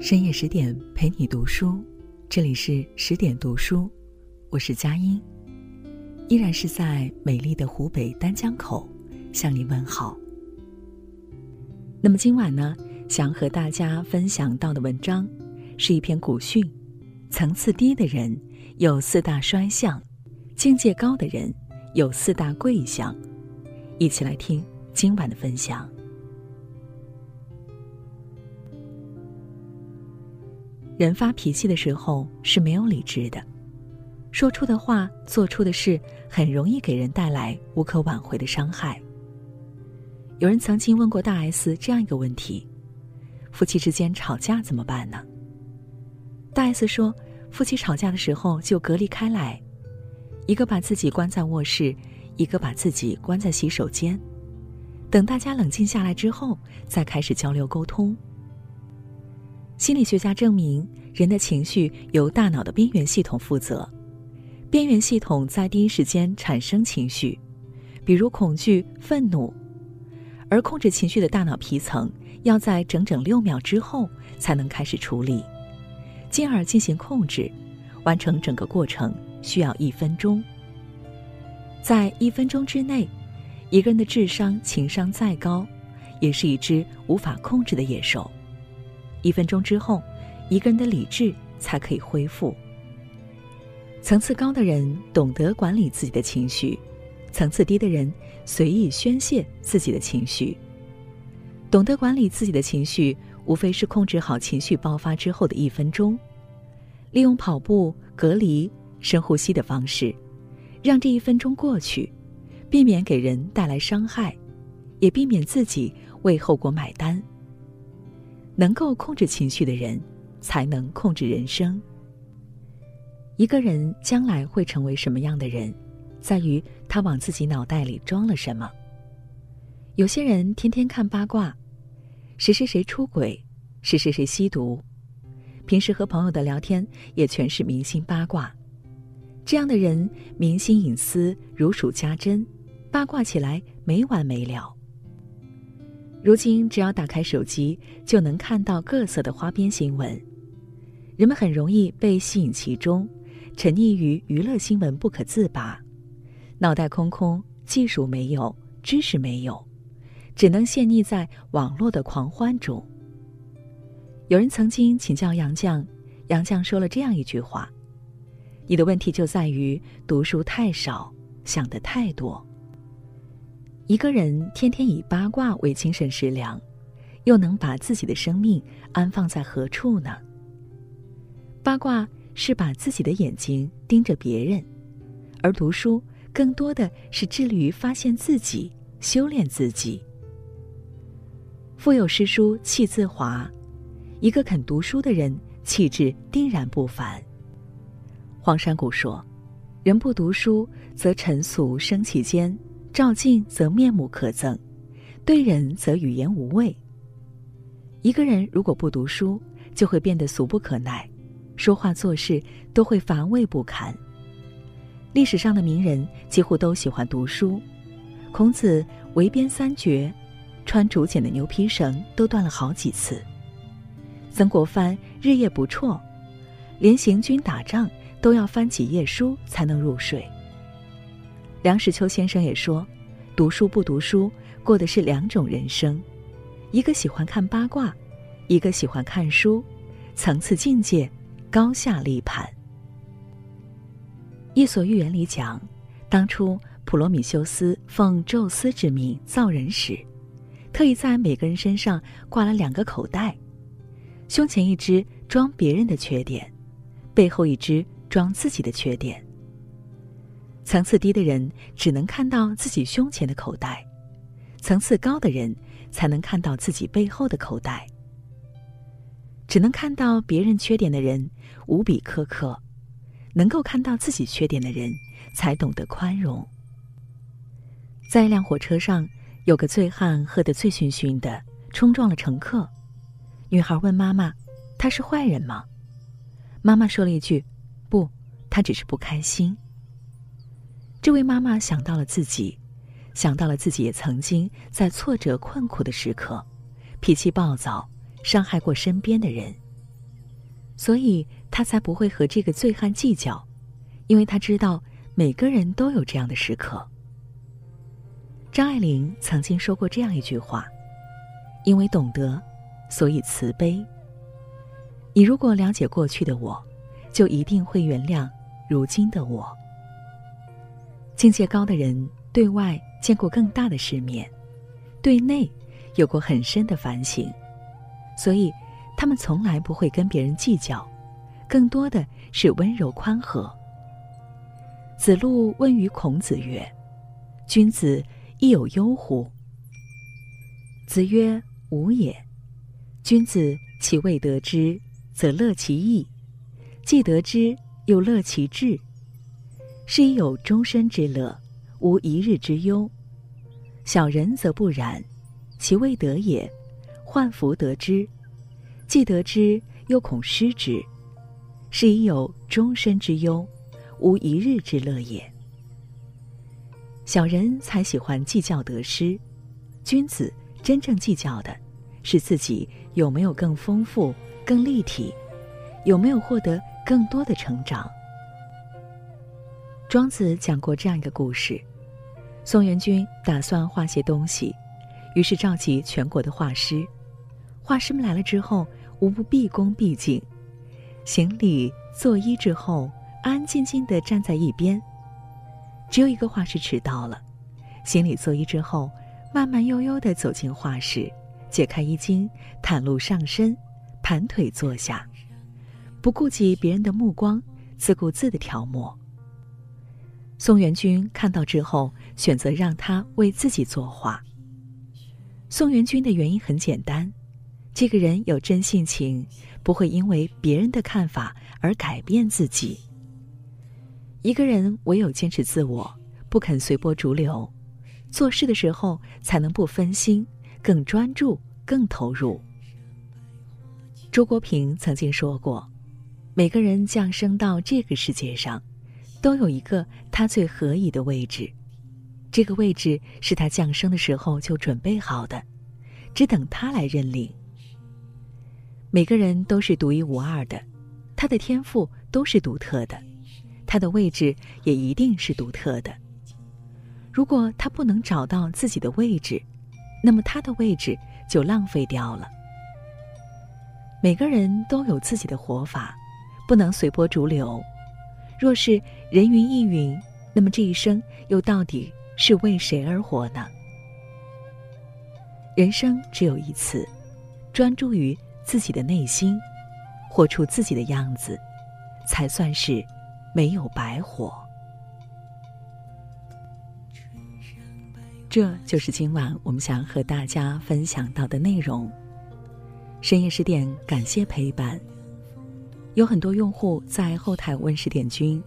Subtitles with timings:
[0.00, 1.82] 深夜十点陪你读书，
[2.28, 3.90] 这里是十点读书，
[4.50, 5.20] 我是佳音，
[6.28, 8.88] 依然是在美丽的湖北丹江口
[9.32, 10.16] 向你问好。
[12.00, 12.76] 那么今晚呢，
[13.08, 15.26] 想和大家分享到的文章，
[15.76, 16.62] 是一篇古训：
[17.30, 18.38] 层次低的人
[18.76, 20.00] 有四大衰相，
[20.54, 21.52] 境界高的人
[21.94, 23.16] 有四大贵相。
[23.98, 25.88] 一起来听今晚的分享。
[30.98, 33.42] 人发脾气的时候是没有理智的，
[34.30, 39.00] 说出的话、做出的事，很容易给人带来无可挽回的伤害。
[40.38, 42.66] 有人曾经问过大 S 这样一个问题：
[43.52, 45.22] 夫妻之间吵架怎么办呢？
[46.54, 47.14] 大 S 说，
[47.50, 49.60] 夫妻吵架的时候就隔离开来，
[50.46, 51.94] 一个把自己关在卧室，
[52.36, 54.18] 一个把自己关在洗手间，
[55.10, 58.16] 等大家冷静下来之后，再开始交流沟通。
[59.78, 63.86] 心理学家证明，人的情绪由大脑的边缘系统负责，
[64.70, 67.38] 边缘系统在第一时间产生情绪，
[68.02, 69.52] 比如恐惧、愤怒，
[70.48, 72.10] 而控制情绪的大脑皮层
[72.44, 75.44] 要在整整六秒之后才能开始处理，
[76.30, 77.50] 进而进行控制，
[78.04, 80.42] 完成整个过程需要一分钟。
[81.82, 83.06] 在一分钟之内，
[83.68, 85.66] 一个人的智商、情商再高，
[86.18, 88.28] 也是一只无法控制的野兽。
[89.26, 90.00] 一分钟之后，
[90.48, 92.54] 一个人的理智才可以恢复。
[94.00, 96.78] 层次高的人懂得管理自己的情绪，
[97.32, 98.12] 层次低的人
[98.44, 100.56] 随意宣泄自己的情绪。
[101.72, 103.16] 懂得管理自己的情绪，
[103.46, 106.16] 无非是控制好情绪爆发之后的一分钟，
[107.10, 110.14] 利用跑步、隔离、深呼吸的方式，
[110.84, 112.12] 让这一分钟过去，
[112.70, 114.36] 避免给人带来伤害，
[115.00, 117.20] 也避免自己为后果买单。
[118.56, 120.00] 能够控制情绪的人，
[120.40, 121.80] 才能控制人生。
[123.36, 125.72] 一个人将来会成为什么样的人，
[126.20, 128.70] 在于他往自己脑袋里装了什么。
[129.96, 131.54] 有些人天天看八卦，
[132.38, 133.38] 谁谁谁出轨，
[133.82, 134.82] 谁谁谁吸毒，
[135.66, 138.54] 平时和朋友的聊天也全是明星八卦。
[139.44, 142.46] 这样的人，明星隐私如数家珍，
[142.90, 144.75] 八卦起来没完没了。
[146.26, 150.20] 如今，只要打开手机，就能看到各色的花边新闻。
[151.16, 153.08] 人们很容易被吸引其中，
[153.56, 155.80] 沉溺于娱乐新闻不可自拔，
[156.58, 159.64] 脑袋空空，技术没有，知识没有，
[160.34, 162.84] 只能陷溺在网络的狂欢中。
[164.26, 165.86] 有人曾经请教杨绛，
[166.26, 167.70] 杨绛说了这样一句话
[168.66, 172.44] ：“你的问题就在于读书太少，想的太多。”
[173.88, 176.60] 一个人天天以八卦为精神食粮，
[177.22, 178.60] 又能把自己的生命
[178.90, 180.16] 安放在何处呢？
[181.62, 184.64] 八卦是把自己的眼睛盯着别人，
[185.40, 186.02] 而读书
[186.32, 190.02] 更多的是致力于发现自己、修炼自己。
[191.76, 193.48] 腹有诗书气自华，
[194.20, 197.22] 一个肯读书的人，气质定然不凡。
[198.40, 199.24] 黄山谷说
[199.84, 202.52] ：“人不读书，则尘俗生其间。”
[202.96, 204.58] 照镜则面目可憎，
[205.22, 206.74] 对人则语言无味。
[208.00, 209.38] 一个人如果不读书，
[209.74, 211.06] 就会变得俗不可耐，
[211.56, 212.42] 说话做事
[212.72, 213.94] 都会乏味不堪。
[215.12, 217.60] 历史上的名人几乎都喜欢读书，
[218.32, 218.82] 孔子
[219.12, 220.10] 围边三绝，
[220.64, 223.22] 穿竹简的牛皮绳都断了好几次。
[224.30, 226.00] 曾国藩日夜不辍，
[226.78, 227.90] 连行军打仗
[228.22, 230.26] 都要翻几页书才能入睡。
[231.66, 232.86] 梁实秋先生也说
[233.34, 234.30] ：“读书不读书，
[234.62, 236.00] 过的是两种人生，
[236.70, 237.92] 一个喜欢看八卦，
[238.46, 239.64] 一个喜欢看书，
[240.14, 241.10] 层次境界
[241.50, 242.46] 高下立判。”
[244.54, 245.60] 《伊索寓言》里讲，
[246.08, 249.98] 当初普罗米修斯奉宙斯之命造人时，
[250.72, 253.36] 特意在每个人身上挂了两个口袋，
[254.28, 256.48] 胸前一只装别人的缺点，
[257.12, 259.20] 背后一只装自己的缺点。
[260.66, 263.86] 层次低的人只能看到自己胸前的口袋，
[264.60, 265.54] 层次高的人
[265.92, 267.86] 才能看到自己背后的口袋。
[269.46, 271.30] 只能看到别人缺点的人
[271.68, 272.60] 无比苛刻，
[273.32, 274.90] 能够看到自己缺点的人
[275.36, 276.44] 才懂得宽容。
[278.10, 279.08] 在一辆火车上，
[279.44, 281.40] 有个醉汉喝得醉醺醺的，
[281.70, 282.68] 冲撞了乘客。
[283.50, 284.34] 女孩问妈妈
[284.76, 285.64] ：“他是坏人吗？”
[286.60, 287.44] 妈妈说了一句
[287.88, 288.10] ：“不，
[288.50, 289.56] 他只是不开心。”
[291.06, 292.58] 这位妈妈想到了自己，
[293.14, 296.44] 想到了自己也曾经在挫折困苦的时刻，
[296.98, 297.88] 脾气暴躁，
[298.24, 299.54] 伤害过身边的人。
[300.76, 303.40] 所以她才不会和这个醉汉计较，
[304.08, 304.82] 因为她知道
[305.14, 306.84] 每个人都有这样的时刻。
[308.50, 310.66] 张爱玲曾经说过这样一句话
[311.64, 312.42] ：“因为懂得，
[312.90, 313.80] 所以慈悲。
[315.14, 316.60] 你如果了解过去的我，
[317.12, 318.28] 就一定会原谅
[318.68, 319.56] 如今的我。”
[321.16, 324.30] 境界高的人，对外见过更大的世面，
[325.02, 325.50] 对内
[325.94, 327.32] 有过很深的反省，
[328.18, 328.52] 所以
[328.98, 330.86] 他们从来不会跟别人计较，
[331.48, 333.50] 更多的是温柔宽和。
[334.98, 336.66] 子路问于孔子曰
[337.48, 338.04] ：“君子
[338.38, 339.26] 亦有忧乎？”
[340.86, 342.14] 子曰：“吾也。
[343.02, 344.78] 君子其未得之，
[345.14, 346.06] 则乐其意；
[346.84, 348.78] 既得之，又乐其志。”
[349.86, 351.34] 是以有终身之乐，
[351.78, 352.90] 无一日之忧。
[353.84, 355.02] 小人则不然，
[355.58, 356.50] 其未得也，
[357.04, 358.06] 患福得之，
[358.88, 360.82] 既得之，又恐失之。
[361.70, 363.46] 是以有终身之忧，
[364.00, 365.22] 无一日之乐也。
[367.04, 369.16] 小人才喜欢计较得失，
[369.84, 370.32] 君子
[370.62, 371.56] 真正计较的，
[372.02, 374.12] 是自己有没有更丰富、
[374.44, 375.14] 更立体，
[375.84, 377.88] 有没有获得更多的成长。
[379.88, 381.60] 庄子讲过这样一个故事：
[382.44, 384.52] 宋元君打算画些东西，
[385.14, 386.84] 于是召集全国的画师。
[387.62, 388.66] 画师们来了之后，
[388.98, 390.20] 无不毕恭毕敬，
[391.04, 392.90] 行礼作揖之后，
[393.22, 394.80] 安安静静地站在一边。
[395.88, 397.22] 只有一个画师迟到了，
[397.84, 398.90] 行礼作揖之后，
[399.32, 401.08] 慢慢悠悠地走进画室，
[401.48, 402.28] 解开衣襟，
[402.60, 403.56] 袒露上身，
[404.02, 405.08] 盘腿坐下，
[406.02, 407.40] 不顾及别人的目光，
[407.78, 408.92] 自顾自地调墨。
[410.38, 414.22] 宋元君看到之后，选择让他为自己作画。
[415.48, 417.10] 宋元君的原因很简单，
[417.72, 419.26] 这个人有真性情，
[419.62, 422.78] 不会因为别人的看法而改变自己。
[424.22, 425.90] 一个人唯有坚持自我，
[426.28, 427.50] 不肯随波逐流，
[428.10, 430.26] 做事的时候才能不分心，
[430.60, 432.40] 更专注，更投入。
[434.12, 435.66] 周国平曾经说过
[436.34, 438.62] ：“每个人降生到这个世界上。”
[439.20, 441.50] 都有一个他最合宜的位置，
[442.30, 445.42] 这个位置是他降生的时候就准备好的，
[446.14, 447.32] 只等他来认领。
[448.90, 450.62] 每个人都是独一无二的，
[451.16, 452.96] 他的天赋都是独特的，
[453.66, 454.34] 他的位置
[454.64, 455.92] 也一定是独特的。
[457.12, 459.42] 如果他不能找到自己的位置，
[460.02, 460.96] 那么他的位置
[461.28, 462.28] 就浪费掉了。
[464.02, 465.96] 每个人都有自己的活法，
[466.46, 467.60] 不能随波逐流。
[468.38, 468.80] 若是
[469.10, 469.98] 人云亦云，
[470.32, 473.46] 那么这一生又到底是为谁而活呢？
[475.56, 476.86] 人生只有一次，
[477.52, 479.38] 专注于自己的内心，
[480.10, 481.38] 活出自己的样子，
[482.06, 482.84] 才算是
[483.34, 484.32] 没有白活。
[488.28, 491.90] 这就是今晚我们想和大家分享到的内容。
[493.00, 494.78] 深夜十点，感谢陪伴。
[495.96, 498.42] 有很多用户在后台问十点君，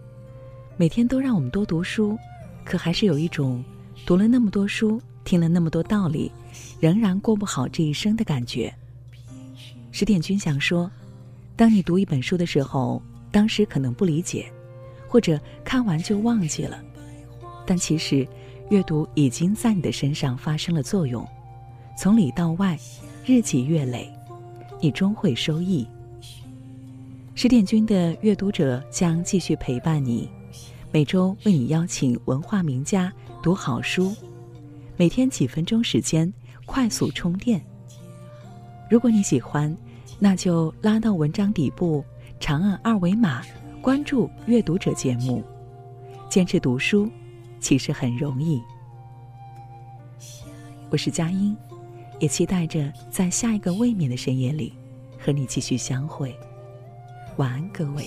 [0.76, 2.16] 每天都让我们多读书，
[2.64, 3.62] 可还是有一种
[4.06, 6.30] 读了那么多书，听了那么多道理，
[6.78, 8.72] 仍然过不好这一生的感觉。
[9.90, 10.88] 十点君想说，
[11.56, 14.46] 当你读一本书的时候，当时可能不理解，
[15.08, 16.80] 或者看完就忘记了，
[17.66, 18.24] 但其实
[18.68, 21.26] 阅读已经在你的身上发生了作用，
[21.98, 22.78] 从里到外，
[23.26, 24.08] 日积月累，
[24.80, 25.84] 你终会收益。
[27.42, 30.28] 十点君的阅读者将继续陪伴你，
[30.92, 33.10] 每周为你邀请文化名家
[33.42, 34.14] 读好书，
[34.98, 36.30] 每天几分钟时间，
[36.66, 37.58] 快速充电。
[38.90, 39.74] 如果你喜欢，
[40.18, 42.04] 那就拉到文章底部，
[42.38, 43.40] 长按二维码
[43.80, 45.42] 关注阅读者节目。
[46.28, 47.08] 坚持读书，
[47.58, 48.60] 其实很容易。
[50.90, 51.56] 我是佳音，
[52.18, 54.74] 也期待着在下一个未眠的深夜里，
[55.18, 56.38] 和你继续相会。
[57.40, 58.06] 晚安，各位。